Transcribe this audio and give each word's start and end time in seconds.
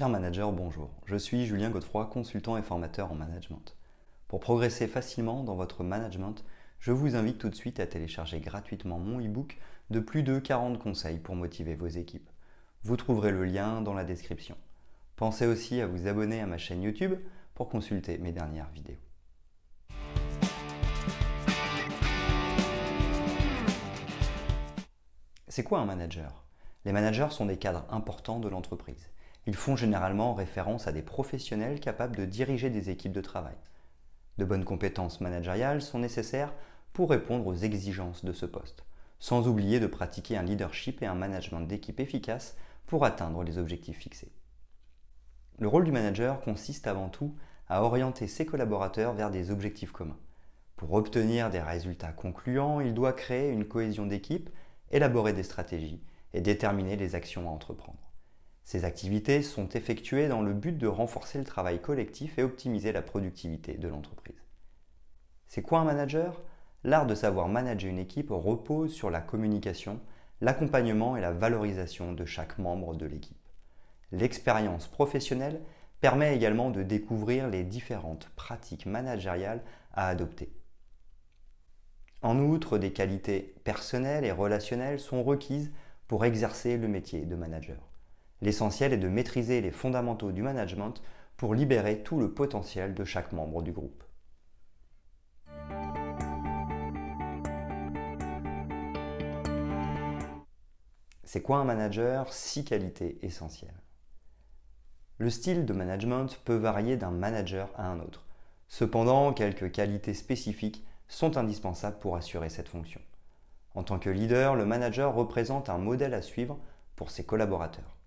Cher 0.00 0.08
manager, 0.08 0.50
bonjour. 0.50 0.88
Je 1.04 1.16
suis 1.16 1.44
Julien 1.44 1.68
Godefroy, 1.68 2.06
consultant 2.06 2.56
et 2.56 2.62
formateur 2.62 3.12
en 3.12 3.14
management. 3.14 3.76
Pour 4.28 4.40
progresser 4.40 4.86
facilement 4.86 5.44
dans 5.44 5.56
votre 5.56 5.84
management, 5.84 6.42
je 6.78 6.90
vous 6.90 7.16
invite 7.16 7.36
tout 7.36 7.50
de 7.50 7.54
suite 7.54 7.80
à 7.80 7.86
télécharger 7.86 8.40
gratuitement 8.40 8.98
mon 8.98 9.20
e-book 9.20 9.58
de 9.90 10.00
plus 10.00 10.22
de 10.22 10.38
40 10.38 10.78
conseils 10.78 11.18
pour 11.18 11.36
motiver 11.36 11.74
vos 11.74 11.86
équipes. 11.86 12.30
Vous 12.82 12.96
trouverez 12.96 13.30
le 13.30 13.44
lien 13.44 13.82
dans 13.82 13.92
la 13.92 14.04
description. 14.04 14.56
Pensez 15.16 15.44
aussi 15.44 15.82
à 15.82 15.86
vous 15.86 16.06
abonner 16.06 16.40
à 16.40 16.46
ma 16.46 16.56
chaîne 16.56 16.82
YouTube 16.82 17.16
pour 17.52 17.68
consulter 17.68 18.16
mes 18.16 18.32
dernières 18.32 18.70
vidéos. 18.70 18.96
C'est 25.46 25.62
quoi 25.62 25.80
un 25.80 25.84
manager? 25.84 26.46
Les 26.86 26.92
managers 26.92 27.28
sont 27.32 27.44
des 27.44 27.58
cadres 27.58 27.84
importants 27.90 28.40
de 28.40 28.48
l'entreprise. 28.48 29.10
Ils 29.46 29.56
font 29.56 29.76
généralement 29.76 30.34
référence 30.34 30.86
à 30.86 30.92
des 30.92 31.02
professionnels 31.02 31.80
capables 31.80 32.16
de 32.16 32.24
diriger 32.24 32.70
des 32.70 32.90
équipes 32.90 33.12
de 33.12 33.20
travail. 33.20 33.56
De 34.38 34.44
bonnes 34.44 34.64
compétences 34.64 35.20
managériales 35.20 35.82
sont 35.82 35.98
nécessaires 35.98 36.52
pour 36.92 37.10
répondre 37.10 37.46
aux 37.46 37.54
exigences 37.54 38.24
de 38.24 38.32
ce 38.32 38.46
poste, 38.46 38.84
sans 39.18 39.48
oublier 39.48 39.80
de 39.80 39.86
pratiquer 39.86 40.36
un 40.36 40.42
leadership 40.42 41.02
et 41.02 41.06
un 41.06 41.14
management 41.14 41.60
d'équipe 41.60 42.00
efficace 42.00 42.56
pour 42.86 43.04
atteindre 43.04 43.42
les 43.42 43.58
objectifs 43.58 43.98
fixés. 43.98 44.32
Le 45.58 45.68
rôle 45.68 45.84
du 45.84 45.92
manager 45.92 46.40
consiste 46.40 46.86
avant 46.86 47.08
tout 47.08 47.34
à 47.68 47.82
orienter 47.82 48.26
ses 48.26 48.46
collaborateurs 48.46 49.14
vers 49.14 49.30
des 49.30 49.50
objectifs 49.50 49.92
communs. 49.92 50.18
Pour 50.76 50.94
obtenir 50.94 51.50
des 51.50 51.60
résultats 51.60 52.12
concluants, 52.12 52.80
il 52.80 52.94
doit 52.94 53.12
créer 53.12 53.50
une 53.50 53.66
cohésion 53.66 54.06
d'équipe 54.06 54.50
élaborer 54.90 55.32
des 55.32 55.42
stratégies 55.42 56.02
et 56.32 56.40
déterminer 56.40 56.96
les 56.96 57.14
actions 57.14 57.48
à 57.48 57.52
entreprendre. 57.52 58.09
Ces 58.64 58.84
activités 58.84 59.42
sont 59.42 59.68
effectuées 59.70 60.28
dans 60.28 60.42
le 60.42 60.52
but 60.52 60.76
de 60.76 60.86
renforcer 60.86 61.38
le 61.38 61.44
travail 61.44 61.80
collectif 61.80 62.38
et 62.38 62.42
optimiser 62.42 62.92
la 62.92 63.02
productivité 63.02 63.74
de 63.74 63.88
l'entreprise. 63.88 64.42
C'est 65.48 65.62
quoi 65.62 65.80
un 65.80 65.84
manager? 65.84 66.40
L'art 66.84 67.06
de 67.06 67.14
savoir 67.14 67.48
manager 67.48 67.90
une 67.90 67.98
équipe 67.98 68.30
repose 68.30 68.92
sur 68.92 69.10
la 69.10 69.20
communication, 69.20 70.00
l'accompagnement 70.40 71.16
et 71.16 71.20
la 71.20 71.32
valorisation 71.32 72.12
de 72.12 72.24
chaque 72.24 72.58
membre 72.58 72.94
de 72.94 73.06
l'équipe. 73.06 73.36
L'expérience 74.12 74.86
professionnelle 74.86 75.60
permet 76.00 76.34
également 76.34 76.70
de 76.70 76.82
découvrir 76.82 77.48
les 77.48 77.64
différentes 77.64 78.28
pratiques 78.36 78.86
managériales 78.86 79.62
à 79.92 80.08
adopter. 80.08 80.52
En 82.22 82.38
outre, 82.38 82.78
des 82.78 82.92
qualités 82.92 83.54
personnelles 83.64 84.24
et 84.24 84.32
relationnelles 84.32 85.00
sont 85.00 85.22
requises 85.22 85.72
pour 86.06 86.24
exercer 86.24 86.76
le 86.76 86.88
métier 86.88 87.26
de 87.26 87.34
manager. 87.34 87.89
L'essentiel 88.42 88.92
est 88.92 88.98
de 88.98 89.08
maîtriser 89.08 89.60
les 89.60 89.70
fondamentaux 89.70 90.32
du 90.32 90.42
management 90.42 91.02
pour 91.36 91.54
libérer 91.54 92.02
tout 92.02 92.18
le 92.18 92.32
potentiel 92.32 92.94
de 92.94 93.04
chaque 93.04 93.32
membre 93.32 93.62
du 93.62 93.72
groupe. 93.72 94.04
C'est 101.24 101.42
quoi 101.42 101.58
un 101.58 101.64
manager 101.64 102.32
Six 102.32 102.64
qualités 102.64 103.24
essentielles. 103.24 103.80
Le 105.18 105.30
style 105.30 105.66
de 105.66 105.72
management 105.72 106.40
peut 106.44 106.56
varier 106.56 106.96
d'un 106.96 107.10
manager 107.10 107.70
à 107.76 107.86
un 107.86 108.00
autre. 108.00 108.24
Cependant, 108.68 109.32
quelques 109.32 109.70
qualités 109.70 110.14
spécifiques 110.14 110.84
sont 111.08 111.36
indispensables 111.36 111.98
pour 111.98 112.16
assurer 112.16 112.48
cette 112.48 112.68
fonction. 112.68 113.00
En 113.74 113.82
tant 113.82 113.98
que 113.98 114.10
leader, 114.10 114.56
le 114.56 114.64
manager 114.64 115.14
représente 115.14 115.68
un 115.68 115.78
modèle 115.78 116.14
à 116.14 116.22
suivre 116.22 116.58
pour 116.96 117.10
ses 117.10 117.24
collaborateurs. 117.24 117.99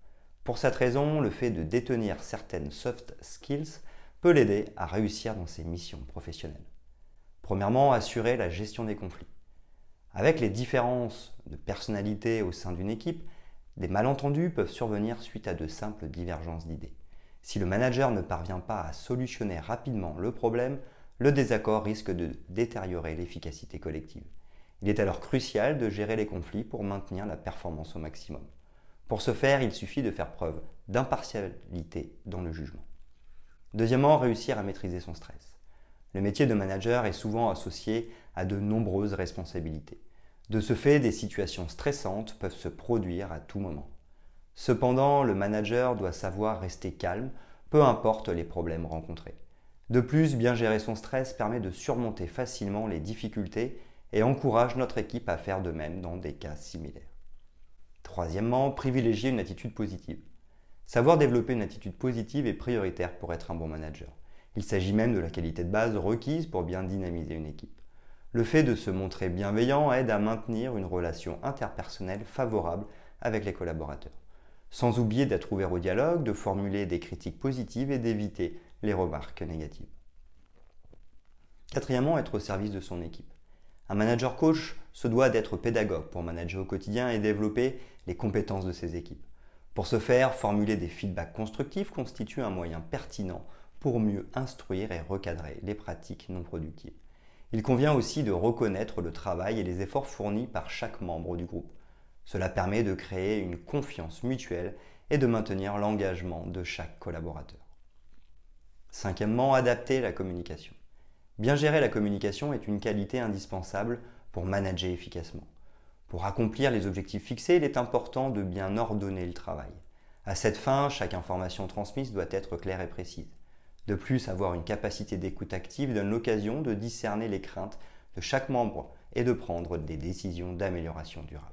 Pour 0.44 0.58
cette 0.58 0.76
raison, 0.76 1.22
le 1.22 1.30
fait 1.30 1.50
de 1.50 1.62
détenir 1.62 2.22
certaines 2.22 2.70
soft 2.70 3.16
skills 3.22 3.80
peut 4.20 4.30
l'aider 4.30 4.66
à 4.76 4.84
réussir 4.84 5.34
dans 5.34 5.46
ses 5.46 5.64
missions 5.64 6.00
professionnelles. 6.06 6.66
Premièrement, 7.40 7.92
assurer 7.92 8.36
la 8.36 8.50
gestion 8.50 8.84
des 8.84 8.94
conflits. 8.94 9.26
Avec 10.12 10.40
les 10.40 10.50
différences 10.50 11.34
de 11.46 11.56
personnalité 11.56 12.42
au 12.42 12.52
sein 12.52 12.72
d'une 12.72 12.90
équipe, 12.90 13.26
des 13.78 13.88
malentendus 13.88 14.50
peuvent 14.50 14.70
survenir 14.70 15.22
suite 15.22 15.48
à 15.48 15.54
de 15.54 15.66
simples 15.66 16.08
divergences 16.08 16.66
d'idées. 16.66 16.94
Si 17.40 17.58
le 17.58 17.66
manager 17.66 18.10
ne 18.10 18.20
parvient 18.20 18.60
pas 18.60 18.82
à 18.82 18.92
solutionner 18.92 19.58
rapidement 19.58 20.14
le 20.18 20.30
problème, 20.30 20.78
le 21.18 21.32
désaccord 21.32 21.84
risque 21.84 22.10
de 22.10 22.32
détériorer 22.50 23.14
l'efficacité 23.14 23.78
collective. 23.78 24.24
Il 24.82 24.90
est 24.90 25.00
alors 25.00 25.20
crucial 25.20 25.78
de 25.78 25.88
gérer 25.88 26.16
les 26.16 26.26
conflits 26.26 26.64
pour 26.64 26.84
maintenir 26.84 27.24
la 27.24 27.38
performance 27.38 27.96
au 27.96 27.98
maximum. 27.98 28.44
Pour 29.08 29.22
ce 29.22 29.32
faire, 29.32 29.62
il 29.62 29.72
suffit 29.72 30.02
de 30.02 30.10
faire 30.10 30.32
preuve 30.32 30.60
d'impartialité 30.88 32.18
dans 32.26 32.40
le 32.40 32.52
jugement. 32.52 32.84
Deuxièmement, 33.74 34.18
réussir 34.18 34.58
à 34.58 34.62
maîtriser 34.62 35.00
son 35.00 35.14
stress. 35.14 35.56
Le 36.14 36.20
métier 36.20 36.46
de 36.46 36.54
manager 36.54 37.06
est 37.06 37.12
souvent 37.12 37.50
associé 37.50 38.12
à 38.36 38.44
de 38.44 38.58
nombreuses 38.58 39.14
responsabilités. 39.14 40.00
De 40.50 40.60
ce 40.60 40.74
fait, 40.74 41.00
des 41.00 41.12
situations 41.12 41.68
stressantes 41.68 42.38
peuvent 42.38 42.54
se 42.54 42.68
produire 42.68 43.32
à 43.32 43.40
tout 43.40 43.58
moment. 43.58 43.90
Cependant, 44.54 45.24
le 45.24 45.34
manager 45.34 45.96
doit 45.96 46.12
savoir 46.12 46.60
rester 46.60 46.92
calme, 46.92 47.30
peu 47.70 47.82
importe 47.82 48.28
les 48.28 48.44
problèmes 48.44 48.86
rencontrés. 48.86 49.36
De 49.90 50.00
plus, 50.00 50.36
bien 50.36 50.54
gérer 50.54 50.78
son 50.78 50.94
stress 50.94 51.32
permet 51.32 51.60
de 51.60 51.70
surmonter 51.70 52.26
facilement 52.26 52.86
les 52.86 53.00
difficultés 53.00 53.80
et 54.12 54.22
encourage 54.22 54.76
notre 54.76 54.98
équipe 54.98 55.28
à 55.28 55.36
faire 55.36 55.60
de 55.60 55.72
même 55.72 56.00
dans 56.00 56.16
des 56.16 56.34
cas 56.34 56.56
similaires. 56.56 57.13
Troisièmement, 58.04 58.70
privilégier 58.70 59.30
une 59.30 59.40
attitude 59.40 59.74
positive. 59.74 60.20
Savoir 60.86 61.18
développer 61.18 61.54
une 61.54 61.62
attitude 61.62 61.96
positive 61.96 62.46
est 62.46 62.52
prioritaire 62.52 63.18
pour 63.18 63.32
être 63.32 63.50
un 63.50 63.56
bon 63.56 63.66
manager. 63.66 64.10
Il 64.54 64.62
s'agit 64.62 64.92
même 64.92 65.14
de 65.14 65.18
la 65.18 65.30
qualité 65.30 65.64
de 65.64 65.70
base 65.70 65.96
requise 65.96 66.46
pour 66.46 66.62
bien 66.62 66.84
dynamiser 66.84 67.34
une 67.34 67.46
équipe. 67.46 67.80
Le 68.30 68.44
fait 68.44 68.62
de 68.62 68.76
se 68.76 68.90
montrer 68.90 69.30
bienveillant 69.30 69.92
aide 69.92 70.10
à 70.10 70.18
maintenir 70.18 70.76
une 70.76 70.84
relation 70.84 71.40
interpersonnelle 71.42 72.24
favorable 72.24 72.86
avec 73.20 73.44
les 73.44 73.52
collaborateurs. 73.52 74.12
Sans 74.70 75.00
oublier 75.00 75.26
d'être 75.26 75.52
ouvert 75.52 75.72
au 75.72 75.78
dialogue, 75.78 76.22
de 76.22 76.32
formuler 76.32 76.86
des 76.86 77.00
critiques 77.00 77.40
positives 77.40 77.90
et 77.90 77.98
d'éviter 77.98 78.60
les 78.82 78.92
remarques 78.92 79.42
négatives. 79.42 79.88
Quatrièmement, 81.72 82.18
être 82.18 82.34
au 82.34 82.40
service 82.40 82.70
de 82.70 82.80
son 82.80 83.02
équipe. 83.02 83.33
Un 83.88 83.94
manager 83.94 84.36
coach 84.36 84.76
se 84.92 85.08
doit 85.08 85.28
d'être 85.28 85.56
pédagogue 85.56 86.08
pour 86.08 86.22
manager 86.22 86.62
au 86.62 86.64
quotidien 86.64 87.10
et 87.10 87.18
développer 87.18 87.78
les 88.06 88.16
compétences 88.16 88.64
de 88.64 88.72
ses 88.72 88.96
équipes. 88.96 89.24
Pour 89.74 89.86
ce 89.86 89.98
faire, 89.98 90.34
formuler 90.34 90.76
des 90.76 90.88
feedbacks 90.88 91.32
constructifs 91.32 91.90
constitue 91.90 92.40
un 92.40 92.50
moyen 92.50 92.80
pertinent 92.80 93.44
pour 93.80 94.00
mieux 94.00 94.28
instruire 94.34 94.92
et 94.92 95.00
recadrer 95.00 95.58
les 95.62 95.74
pratiques 95.74 96.28
non 96.28 96.42
productives. 96.42 96.94
Il 97.52 97.62
convient 97.62 97.92
aussi 97.92 98.22
de 98.22 98.32
reconnaître 98.32 99.02
le 99.02 99.12
travail 99.12 99.60
et 99.60 99.64
les 99.64 99.80
efforts 99.80 100.06
fournis 100.06 100.46
par 100.46 100.70
chaque 100.70 101.00
membre 101.00 101.36
du 101.36 101.44
groupe. 101.44 101.72
Cela 102.24 102.48
permet 102.48 102.82
de 102.82 102.94
créer 102.94 103.38
une 103.38 103.58
confiance 103.58 104.22
mutuelle 104.22 104.74
et 105.10 105.18
de 105.18 105.26
maintenir 105.26 105.76
l'engagement 105.76 106.46
de 106.46 106.64
chaque 106.64 106.98
collaborateur. 106.98 107.60
Cinquièmement, 108.90 109.54
adapter 109.54 110.00
la 110.00 110.12
communication. 110.12 110.74
Bien 111.38 111.56
gérer 111.56 111.80
la 111.80 111.88
communication 111.88 112.52
est 112.52 112.68
une 112.68 112.78
qualité 112.78 113.18
indispensable 113.18 113.98
pour 114.30 114.44
manager 114.44 114.90
efficacement. 114.90 115.46
Pour 116.06 116.26
accomplir 116.26 116.70
les 116.70 116.86
objectifs 116.86 117.24
fixés, 117.24 117.56
il 117.56 117.64
est 117.64 117.76
important 117.76 118.30
de 118.30 118.42
bien 118.42 118.76
ordonner 118.76 119.26
le 119.26 119.32
travail. 119.32 119.72
À 120.26 120.36
cette 120.36 120.56
fin, 120.56 120.88
chaque 120.88 121.12
information 121.12 121.66
transmise 121.66 122.12
doit 122.12 122.26
être 122.30 122.56
claire 122.56 122.80
et 122.80 122.88
précise. 122.88 123.26
De 123.88 123.96
plus, 123.96 124.28
avoir 124.28 124.54
une 124.54 124.62
capacité 124.62 125.16
d'écoute 125.16 125.52
active 125.52 125.92
donne 125.92 126.10
l'occasion 126.10 126.62
de 126.62 126.72
discerner 126.72 127.26
les 127.26 127.40
craintes 127.40 127.80
de 128.16 128.20
chaque 128.20 128.48
membre 128.48 128.94
et 129.14 129.24
de 129.24 129.32
prendre 129.32 129.76
des 129.76 129.96
décisions 129.96 130.52
d'amélioration 130.52 131.24
durable. 131.24 131.50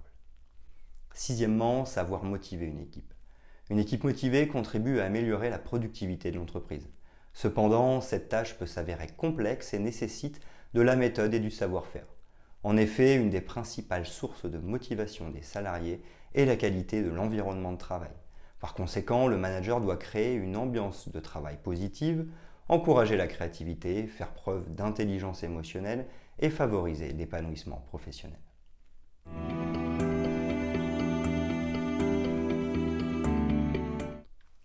Sixièmement, 1.14 1.86
savoir 1.86 2.24
motiver 2.24 2.68
une 2.68 2.80
équipe. 2.80 3.14
Une 3.72 3.80
équipe 3.80 4.04
motivée 4.04 4.48
contribue 4.48 5.00
à 5.00 5.06
améliorer 5.06 5.50
la 5.50 5.58
productivité 5.58 6.30
de 6.30 6.38
l'entreprise. 6.38 6.88
Cependant, 7.34 8.02
cette 8.02 8.30
tâche 8.30 8.58
peut 8.58 8.66
s'avérer 8.66 9.08
complexe 9.08 9.74
et 9.74 9.80
nécessite 9.80 10.40
de 10.74 10.82
la 10.82 10.96
méthode 10.96 11.34
et 11.34 11.40
du 11.40 11.52
savoir-faire. 11.52 12.08
En 12.64 12.78
effet, 12.78 13.16
une 13.16 13.30
des 13.30 13.42
principales 13.42 14.06
sources 14.06 14.46
de 14.46 14.58
motivation 14.60 15.30
des 15.30 15.42
salariés 15.42 16.04
est 16.36 16.46
la 16.46 16.56
qualité 16.56 17.02
de 17.02 17.10
l'environnement 17.10 17.72
de 17.72 17.78
travail. 17.78 18.12
Par 18.60 18.76
conséquent, 18.76 19.28
le 19.28 19.38
manager 19.38 19.82
doit 19.82 19.98
créer 19.98 20.36
une 20.36 20.56
ambiance 20.56 21.10
de 21.10 21.20
travail 21.20 21.58
positive, 21.64 22.28
encourager 22.70 23.18
la 23.18 23.28
créativité, 23.28 24.06
faire 24.06 24.34
preuve 24.34 24.74
d'intelligence 24.74 25.44
émotionnelle 25.44 26.06
et 26.40 26.50
favoriser 26.50 27.12
l'épanouissement 27.14 27.84
professionnel. 27.88 28.40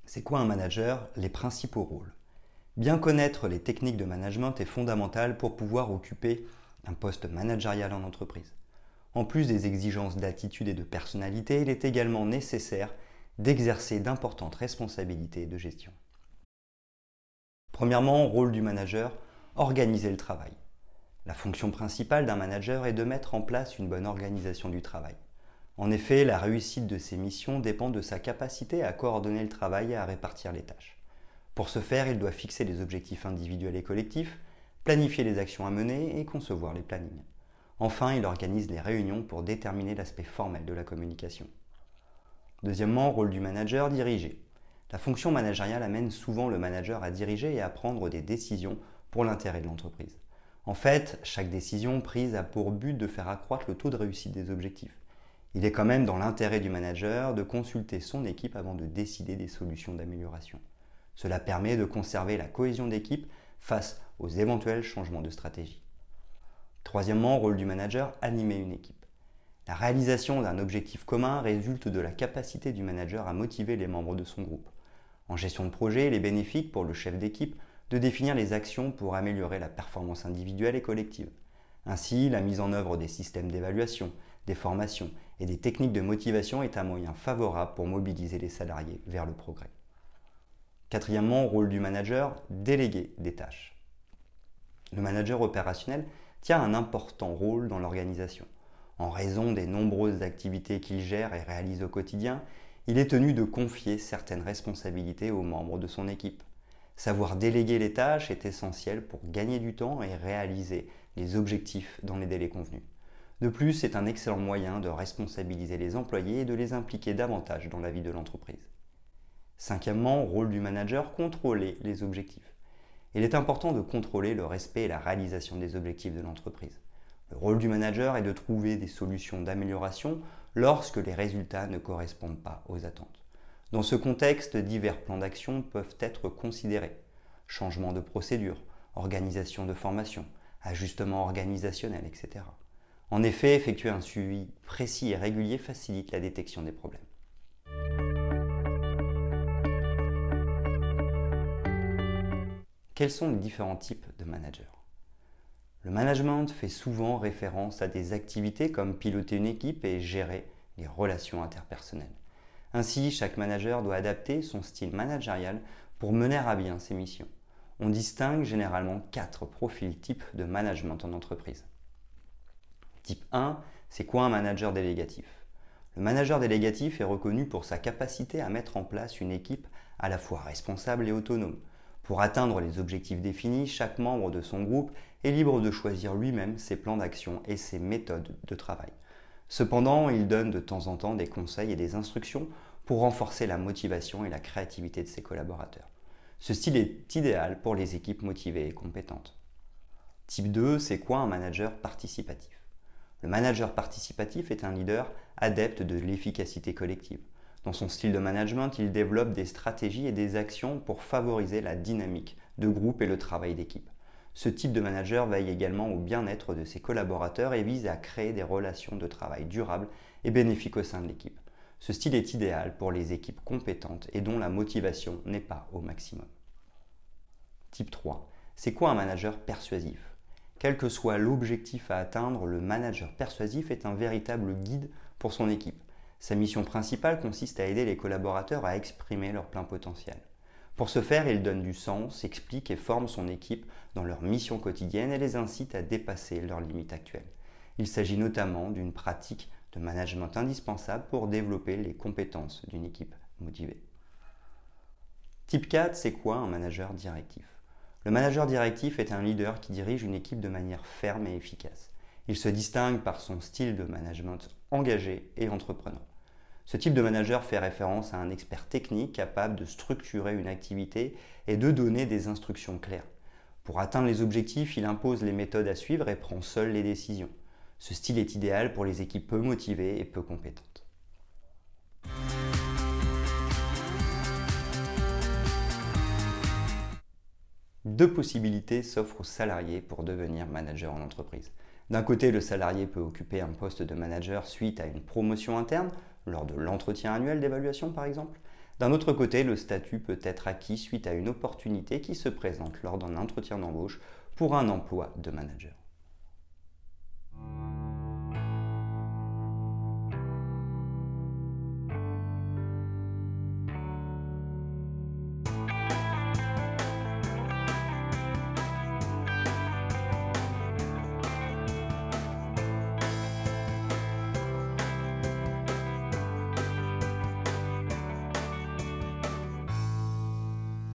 C'est 0.05 0.23
quoi 0.23 0.41
un 0.41 0.45
manager? 0.45 1.09
Les 1.17 1.29
principaux 1.29 1.83
rôles. 1.83 2.16
Bien 2.77 2.99
connaître 2.99 3.49
les 3.49 3.61
techniques 3.61 3.97
de 3.97 4.05
management 4.05 4.61
est 4.61 4.67
fondamental 4.67 5.39
pour 5.39 5.57
pouvoir 5.57 5.91
occuper 5.91 6.47
un 6.87 6.93
poste 6.93 7.25
managérial 7.25 7.95
en 7.95 8.05
entreprise. 8.05 8.53
En 9.15 9.25
plus 9.25 9.49
des 9.49 9.67
exigences 9.67 10.19
d'attitude 10.19 10.69
et 10.69 10.75
de 10.75 10.83
personnalité, 10.83 11.63
il 11.63 11.71
est 11.71 11.87
également 11.87 12.27
nécessaire 12.27 12.95
d'exercer 13.39 13.99
d'importantes 13.99 14.57
responsabilités 14.57 15.47
de 15.47 15.57
gestion. 15.57 15.91
Premièrement, 17.73 18.29
rôle 18.29 18.53
du 18.53 18.61
manager, 18.61 19.17
organiser 19.55 20.11
le 20.11 20.19
travail. 20.19 20.53
La 21.25 21.33
fonction 21.33 21.71
principale 21.71 22.27
d'un 22.27 22.37
manager 22.37 22.85
est 22.85 22.93
de 22.93 23.05
mettre 23.05 23.35
en 23.35 23.41
place 23.41 23.79
une 23.79 23.89
bonne 23.89 24.07
organisation 24.07 24.69
du 24.69 24.83
travail. 24.83 25.17
En 25.79 25.91
effet, 25.91 26.27
la 26.27 26.39
réussite 26.39 26.87
de 26.87 26.99
ses 26.99 27.17
missions 27.17 27.59
dépend 27.59 27.89
de 27.89 28.03
sa 28.03 28.19
capacité 28.19 28.83
à 28.83 28.93
coordonner 28.93 29.43
le 29.43 29.49
travail 29.49 29.93
et 29.93 29.97
à 29.97 30.05
répartir 30.05 30.53
les 30.53 30.63
tâches. 30.63 30.96
Pour 31.57 31.71
ce 31.71 31.79
faire, 31.79 32.07
il 32.07 32.19
doit 32.19 32.33
fixer 32.33 32.67
des 32.67 32.83
objectifs 32.83 33.25
individuels 33.25 33.77
et 33.77 33.83
collectifs, 33.83 34.39
planifier 34.85 35.25
les 35.25 35.39
actions 35.39 35.67
à 35.67 35.71
mener 35.71 36.21
et 36.21 36.27
concevoir 36.27 36.75
les 36.75 36.83
plannings. 36.83 37.23
Enfin, 37.79 38.13
il 38.13 38.27
organise 38.27 38.69
les 38.69 38.79
réunions 38.79 39.23
pour 39.23 39.43
déterminer 39.43 39.95
l'aspect 39.95 40.23
formel 40.23 40.67
de 40.67 40.75
la 40.75 40.85
communication. 40.85 41.47
Deuxièmement, 42.63 43.11
rôle 43.11 43.31
du 43.31 43.41
manager, 43.41 43.89
diriger. 43.89 44.39
La 44.93 44.99
fonction 44.99 45.31
managériale 45.31 45.83
amène 45.83 46.11
souvent 46.11 46.51
le 46.51 46.59
manager 46.59 47.03
à 47.03 47.11
diriger 47.11 47.55
et 47.55 47.63
à 47.63 47.71
prendre 47.71 48.11
des 48.11 48.21
décisions 48.21 48.79
pour 49.11 49.25
l'intérêt 49.25 49.63
de 49.63 49.67
l'entreprise. 49.67 50.19
En 50.67 50.75
fait, 50.75 51.19
chaque 51.23 51.49
décision 51.49 52.03
prise 52.03 52.35
a 52.35 52.43
pour 52.43 52.71
but 52.71 52.99
de 52.99 53.07
faire 53.07 53.29
accroître 53.29 53.65
le 53.69 53.77
taux 53.77 53.89
de 53.89 53.97
réussite 53.97 54.33
des 54.33 54.51
objectifs. 54.51 55.01
Il 55.55 55.65
est 55.65 55.73
quand 55.73 55.87
même 55.87 56.05
dans 56.05 56.19
l'intérêt 56.19 56.61
du 56.61 56.69
manager 56.69 57.33
de 57.33 57.43
consulter 57.43 58.01
son 58.01 58.27
équipe 58.27 58.57
avant 58.57 58.75
de 58.75 58.85
décider 58.85 59.37
des 59.37 59.49
solutions 59.49 59.95
d'amélioration. 59.95 60.61
Cela 61.17 61.41
permet 61.41 61.77
de 61.77 61.85
conserver 61.85 62.37
la 62.37 62.45
cohésion 62.45 62.87
d'équipe 62.87 63.31
face 63.59 64.01
aux 64.19 64.29
éventuels 64.29 64.83
changements 64.83 65.23
de 65.23 65.31
stratégie. 65.31 65.83
Troisièmement, 66.85 67.39
rôle 67.39 67.57
du 67.57 67.65
manager, 67.65 68.13
animer 68.23 68.57
une 68.57 68.73
équipe. 68.73 69.05
La 69.67 69.75
réalisation 69.75 70.43
d'un 70.43 70.59
objectif 70.59 71.05
commun 71.05 71.41
résulte 71.41 71.89
de 71.89 71.99
la 71.99 72.13
capacité 72.13 72.73
du 72.73 72.85
manager 72.85 73.27
à 73.27 73.33
motiver 73.33 73.75
les 73.75 73.89
membres 73.89 74.15
de 74.15 74.23
son 74.23 74.43
groupe. 74.43 74.71
En 75.29 75.37
gestion 75.37 75.65
de 75.65 75.71
projet, 75.71 76.07
il 76.07 76.15
est 76.15 76.21
bénéfique 76.21 76.71
pour 76.71 76.85
le 76.85 76.93
chef 76.95 77.19
d'équipe 77.19 77.57
de 77.91 77.99
définir 77.99 78.35
les 78.35 78.53
actions 78.53 78.93
pour 78.93 79.17
améliorer 79.17 79.59
la 79.59 79.69
performance 79.69 80.25
individuelle 80.25 80.77
et 80.77 80.83
collective. 80.83 81.31
Ainsi, 81.87 82.29
la 82.29 82.41
mise 82.41 82.61
en 82.61 82.73
œuvre 82.73 82.97
des 82.97 83.09
systèmes 83.09 83.51
d'évaluation, 83.51 84.13
des 84.47 84.55
formations 84.55 85.11
et 85.41 85.47
des 85.47 85.59
techniques 85.59 85.93
de 85.93 86.01
motivation 86.01 86.63
est 86.63 86.77
un 86.77 86.85
moyen 86.85 87.15
favorable 87.15 87.75
pour 87.75 87.87
mobiliser 87.87 88.39
les 88.39 88.49
salariés 88.49 89.01
vers 89.07 89.27
le 89.27 89.33
progrès. 89.33 89.71
Quatrièmement, 90.89 91.47
rôle 91.49 91.69
du 91.69 91.81
manager, 91.81 92.43
déléguer 92.49 93.13
des 93.19 93.35
tâches. 93.35 93.77
Le 94.93 95.03
manager 95.03 95.41
opérationnel 95.41 96.07
tient 96.43 96.61
un 96.61 96.75
important 96.75 97.35
rôle 97.35 97.67
dans 97.67 97.81
l'organisation. 97.81 98.47
En 98.99 99.11
raison 99.11 99.53
des 99.53 99.67
nombreuses 99.67 100.23
activités 100.23 100.79
qu'il 100.79 101.01
gère 101.01 101.35
et 101.35 101.43
réalise 101.43 101.83
au 101.83 101.89
quotidien, 101.89 102.43
il 102.87 102.99
est 102.99 103.11
tenu 103.11 103.33
de 103.33 103.43
confier 103.43 103.99
certaines 103.99 104.43
responsabilités 104.43 105.33
aux 105.33 105.43
membres 105.43 105.79
de 105.79 105.89
son 105.89 106.07
équipe. 106.07 106.43
Savoir 106.95 107.35
déléguer 107.35 107.81
les 107.81 107.93
tâches 107.93 108.31
est 108.31 108.47
essentiel 108.47 109.05
pour 109.05 109.21
gagner 109.25 109.59
du 109.59 109.75
temps 109.75 110.03
et 110.03 110.15
réaliser 110.15 110.89
les 111.17 111.35
objectifs 111.35 112.01
dans 112.05 112.17
les 112.17 112.27
délais 112.27 112.49
convenus. 112.49 112.85
De 113.41 113.49
plus, 113.49 113.73
c'est 113.73 113.97
un 113.97 114.07
excellent 114.07 114.39
moyen 114.39 114.79
de 114.79 114.89
responsabiliser 114.89 115.77
les 115.77 115.97
employés 115.97 116.43
et 116.43 116.45
de 116.45 116.55
les 116.55 116.73
impliquer 116.73 117.13
davantage 117.13 117.69
dans 117.69 117.81
la 117.81 117.91
vie 117.91 118.03
de 118.03 118.11
l'entreprise. 118.11 118.71
Cinquièmement, 119.59 120.25
rôle 120.25 120.51
du 120.51 120.61
manager, 120.61 121.15
contrôler 121.15 121.79
les 121.81 122.03
objectifs. 122.03 122.53
Il 123.15 123.23
est 123.23 123.35
important 123.35 123.73
de 123.73 123.81
contrôler 123.81 124.35
le 124.35 124.45
respect 124.45 124.85
et 124.85 124.89
la 124.89 124.99
réalisation 124.99 125.57
des 125.57 125.77
objectifs 125.77 126.15
de 126.15 126.21
l'entreprise. 126.21 126.79
Le 127.31 127.39
rôle 127.39 127.59
du 127.59 127.69
manager 127.69 128.17
est 128.17 128.23
de 128.23 128.33
trouver 128.33 128.77
des 128.77 128.87
solutions 128.87 129.41
d'amélioration 129.41 130.21
lorsque 130.55 130.99
les 130.99 131.15
résultats 131.15 131.67
ne 131.67 131.79
correspondent 131.79 132.43
pas 132.43 132.63
aux 132.69 132.85
attentes. 132.85 133.25
Dans 133.73 133.83
ce 133.83 133.97
contexte, 133.97 134.57
divers 134.57 135.01
plans 135.01 135.19
d'action 135.19 135.63
peuvent 135.63 135.97
être 136.01 136.29
considérés. 136.29 136.97
Changement 137.47 137.93
de 137.93 138.01
procédure, 138.01 138.63
organisation 138.95 139.67
de 139.67 139.75
formation, 139.75 140.25
ajustement 140.63 141.23
organisationnel, 141.23 142.05
etc. 142.07 142.45
En 143.11 143.23
effet, 143.23 143.55
effectuer 143.55 143.89
un 143.89 144.01
suivi 144.01 144.49
précis 144.67 145.11
et 145.11 145.17
régulier 145.17 145.59
facilite 145.59 146.13
la 146.13 146.21
détection 146.21 146.63
des 146.63 146.73
problèmes. 146.73 147.01
Quels 152.97 153.11
sont 153.11 153.31
les 153.31 153.37
différents 153.37 153.77
types 153.77 154.07
de 154.19 154.25
managers? 154.25 154.63
Le 155.83 155.91
management 155.91 156.51
fait 156.51 156.71
souvent 156.71 157.19
référence 157.19 157.83
à 157.83 157.89
des 157.89 158.15
activités 158.15 158.73
comme 158.73 158.97
piloter 158.97 159.37
une 159.37 159.47
équipe 159.47 159.85
et 159.85 160.01
gérer 160.01 160.49
les 160.79 160.87
relations 160.87 161.43
interpersonnelles. 161.43 162.07
Ainsi, 162.73 163.11
chaque 163.11 163.37
manager 163.37 163.83
doit 163.83 163.97
adapter 163.97 164.41
son 164.41 164.63
style 164.63 164.97
managérial 164.97 165.61
pour 165.99 166.15
mener 166.15 166.39
à 166.39 166.57
bien 166.57 166.79
ses 166.79 166.95
missions. 166.95 167.29
On 167.81 167.91
distingue 167.91 168.45
généralement 168.45 169.01
quatre 169.11 169.45
profils 169.45 169.99
types 169.99 170.25
de 170.33 170.45
management 170.45 171.05
en 171.05 171.13
entreprise. 171.13 171.67
Type 173.03 173.27
1, 173.31 173.61
c'est 173.91 174.07
quoi 174.07 174.25
un 174.25 174.31
manager 174.31 174.73
délégatif? 174.73 175.27
Le 175.97 176.03
manager 176.03 176.41
délégatif 176.41 176.99
est 177.03 177.05
reconnu 177.05 177.47
pour 177.47 177.67
sa 177.67 177.77
capacité 177.77 178.41
à 178.41 178.49
mettre 178.49 178.79
en 178.79 178.85
place 178.85 179.21
une 179.21 179.33
équipe 179.33 179.69
à 179.99 180.09
la 180.09 180.17
fois 180.17 180.41
responsable 180.41 181.07
et 181.07 181.13
autonome. 181.13 181.59
Pour 182.07 182.21
atteindre 182.21 182.61
les 182.61 182.79
objectifs 182.79 183.21
définis, 183.21 183.67
chaque 183.67 183.99
membre 183.99 184.31
de 184.31 184.41
son 184.41 184.63
groupe 184.63 184.93
est 185.25 185.33
libre 185.33 185.61
de 185.61 185.73
choisir 185.73 186.15
lui-même 186.15 186.57
ses 186.57 186.77
plans 186.77 186.99
d'action 186.99 187.43
et 187.47 187.57
ses 187.57 187.81
méthodes 187.81 188.37
de 188.47 188.55
travail. 188.55 188.93
Cependant, 189.49 190.09
il 190.09 190.29
donne 190.29 190.53
de 190.53 190.61
temps 190.61 190.87
en 190.87 190.97
temps 190.97 191.17
des 191.17 191.27
conseils 191.27 191.73
et 191.73 191.77
des 191.77 191.97
instructions 191.97 192.49
pour 192.85 193.01
renforcer 193.01 193.49
la 193.49 193.59
motivation 193.59 194.25
et 194.25 194.29
la 194.29 194.39
créativité 194.39 195.03
de 195.03 195.09
ses 195.09 195.21
collaborateurs. 195.23 195.89
Ce 196.39 196.55
style 196.55 196.77
est 196.77 197.13
idéal 197.17 197.61
pour 197.61 197.75
les 197.75 197.97
équipes 197.97 198.23
motivées 198.23 198.69
et 198.69 198.73
compétentes. 198.73 199.37
Type 200.29 200.53
2, 200.53 200.79
c'est 200.79 201.01
quoi 201.01 201.19
un 201.19 201.27
manager 201.27 201.77
participatif? 201.77 202.61
Le 203.23 203.29
manager 203.29 203.75
participatif 203.75 204.53
est 204.53 204.63
un 204.63 204.71
leader 204.71 205.11
adepte 205.39 205.83
de 205.83 205.99
l'efficacité 205.99 206.73
collective. 206.73 207.21
Dans 207.67 207.73
son 207.73 207.89
style 207.89 208.13
de 208.13 208.21
management, 208.21 208.79
il 208.79 208.93
développe 208.93 209.33
des 209.33 209.45
stratégies 209.45 210.07
et 210.07 210.13
des 210.13 210.37
actions 210.37 210.79
pour 210.79 211.03
favoriser 211.03 211.61
la 211.61 211.75
dynamique 211.75 212.37
de 212.59 212.69
groupe 212.69 213.03
et 213.03 213.09
le 213.09 213.19
travail 213.19 213.57
d'équipe. 213.57 213.91
Ce 214.35 214.49
type 214.49 214.71
de 214.71 214.81
manager 214.81 215.27
veille 215.27 215.51
également 215.51 215.89
au 215.89 215.99
bien-être 215.99 216.55
de 216.55 216.65
ses 216.65 216.79
collaborateurs 216.79 217.55
et 217.55 217.65
vise 217.65 217.89
à 217.89 217.97
créer 217.97 218.33
des 218.33 218.45
relations 218.45 218.95
de 218.95 219.09
travail 219.09 219.47
durables 219.47 219.89
et 220.23 220.31
bénéfiques 220.31 220.77
au 220.77 220.85
sein 220.85 221.01
de 221.01 221.09
l'équipe. 221.09 221.41
Ce 221.81 221.93
style 221.93 222.15
est 222.15 222.35
idéal 222.35 222.77
pour 222.77 222.93
les 222.93 223.13
équipes 223.13 223.41
compétentes 223.45 224.09
et 224.13 224.21
dont 224.21 224.39
la 224.39 224.49
motivation 224.49 225.21
n'est 225.25 225.41
pas 225.41 225.69
au 225.73 225.81
maximum. 225.81 226.29
Type 227.73 227.91
3. 227.91 228.31
C'est 228.55 228.75
quoi 228.75 228.91
un 228.91 228.95
manager 228.95 229.41
persuasif? 229.41 230.15
Quel 230.61 230.77
que 230.77 230.89
soit 230.89 231.19
l'objectif 231.19 231.91
à 231.91 231.97
atteindre, 231.97 232.47
le 232.47 232.61
manager 232.61 233.13
persuasif 233.17 233.73
est 233.73 233.87
un 233.87 233.95
véritable 233.95 234.55
guide 234.55 234.89
pour 235.19 235.33
son 235.33 235.49
équipe. 235.49 235.83
Sa 236.19 236.35
mission 236.35 236.65
principale 236.65 237.21
consiste 237.21 237.61
à 237.61 237.67
aider 237.67 237.85
les 237.85 237.97
collaborateurs 237.97 238.65
à 238.65 238.77
exprimer 238.77 239.33
leur 239.33 239.47
plein 239.47 239.65
potentiel. 239.65 240.17
Pour 240.77 240.91
ce 240.91 241.01
faire, 241.01 241.29
il 241.29 241.43
donne 241.43 241.63
du 241.63 241.73
sens, 241.73 242.25
explique 242.25 242.71
et 242.71 242.77
forme 242.77 243.09
son 243.09 243.29
équipe 243.29 243.71
dans 243.95 244.05
leur 244.05 244.23
mission 244.23 244.59
quotidienne 244.59 245.13
et 245.13 245.19
les 245.19 245.37
incite 245.37 245.75
à 245.75 245.83
dépasser 245.83 246.41
leurs 246.41 246.61
limites 246.61 246.93
actuelles. 246.93 247.33
Il 247.79 247.87
s'agit 247.87 248.19
notamment 248.19 248.71
d'une 248.71 248.93
pratique 248.93 249.51
de 249.73 249.81
management 249.81 250.37
indispensable 250.37 251.05
pour 251.11 251.29
développer 251.29 251.77
les 251.77 251.95
compétences 251.95 252.67
d'une 252.69 252.85
équipe 252.85 253.15
motivée. 253.41 253.83
Type 255.47 255.69
4, 255.69 255.95
c'est 255.95 256.13
quoi 256.13 256.37
un 256.37 256.47
manager 256.47 256.93
directif? 256.93 257.45
Le 258.05 258.11
manager 258.11 258.47
directif 258.47 258.99
est 258.99 259.13
un 259.13 259.23
leader 259.23 259.61
qui 259.61 259.73
dirige 259.73 260.03
une 260.03 260.15
équipe 260.15 260.41
de 260.41 260.49
manière 260.49 260.87
ferme 260.87 261.27
et 261.27 261.37
efficace. 261.37 261.93
Il 262.29 262.37
se 262.37 262.49
distingue 262.49 263.01
par 263.01 263.21
son 263.21 263.41
style 263.41 263.77
de 263.77 263.85
management 263.85 264.56
engagé 264.71 265.31
et 265.37 265.49
entreprenant. 265.49 266.07
Ce 266.65 266.77
type 266.77 266.95
de 266.95 267.03
manager 267.03 267.45
fait 267.45 267.59
référence 267.59 268.13
à 268.13 268.19
un 268.19 268.31
expert 268.31 268.69
technique 268.69 269.13
capable 269.13 269.57
de 269.57 269.65
structurer 269.65 270.35
une 270.35 270.49
activité 270.49 271.17
et 271.47 271.57
de 271.57 271.71
donner 271.71 272.07
des 272.07 272.27
instructions 272.27 272.79
claires. 272.79 273.07
Pour 273.63 273.79
atteindre 273.79 274.07
les 274.07 274.21
objectifs, 274.21 274.77
il 274.77 274.85
impose 274.85 275.23
les 275.23 275.33
méthodes 275.33 275.69
à 275.69 275.75
suivre 275.75 276.09
et 276.09 276.17
prend 276.17 276.43
seul 276.43 276.73
les 276.73 276.83
décisions. 276.83 277.31
Ce 277.79 277.95
style 277.95 278.19
est 278.19 278.35
idéal 278.35 278.73
pour 278.73 278.85
les 278.85 279.03
équipes 279.03 279.27
peu 279.27 279.39
motivées 279.39 280.01
et 280.01 280.05
peu 280.05 280.23
compétentes. 280.23 280.87
Deux 287.85 288.13
possibilités 288.13 288.83
s'offrent 288.83 289.21
aux 289.21 289.25
salariés 289.25 289.81
pour 289.81 290.03
devenir 290.03 290.47
manager 290.47 290.93
en 290.93 291.01
entreprise. 291.01 291.53
D'un 291.89 292.03
côté, 292.03 292.33
le 292.33 292.41
salarié 292.41 292.87
peut 292.87 293.01
occuper 293.01 293.41
un 293.41 293.53
poste 293.53 293.83
de 293.83 293.95
manager 293.95 294.47
suite 294.47 294.81
à 294.81 294.87
une 294.87 295.01
promotion 295.01 295.57
interne, 295.57 295.91
lors 296.27 296.45
de 296.45 296.55
l'entretien 296.55 297.13
annuel 297.13 297.41
d'évaluation 297.41 297.93
par 297.93 298.05
exemple. 298.05 298.41
D'un 298.79 298.93
autre 298.93 299.13
côté, 299.13 299.45
le 299.45 299.57
statut 299.57 300.01
peut 300.01 300.19
être 300.23 300.49
acquis 300.49 300.77
suite 300.77 301.07
à 301.07 301.15
une 301.15 301.29
opportunité 301.29 302.01
qui 302.01 302.15
se 302.15 302.29
présente 302.29 302.83
lors 302.83 302.99
d'un 302.99 303.17
entretien 303.17 303.59
d'embauche 303.59 304.01
pour 304.35 304.57
un 304.57 304.69
emploi 304.69 305.15
de 305.17 305.31
manager. 305.31 305.73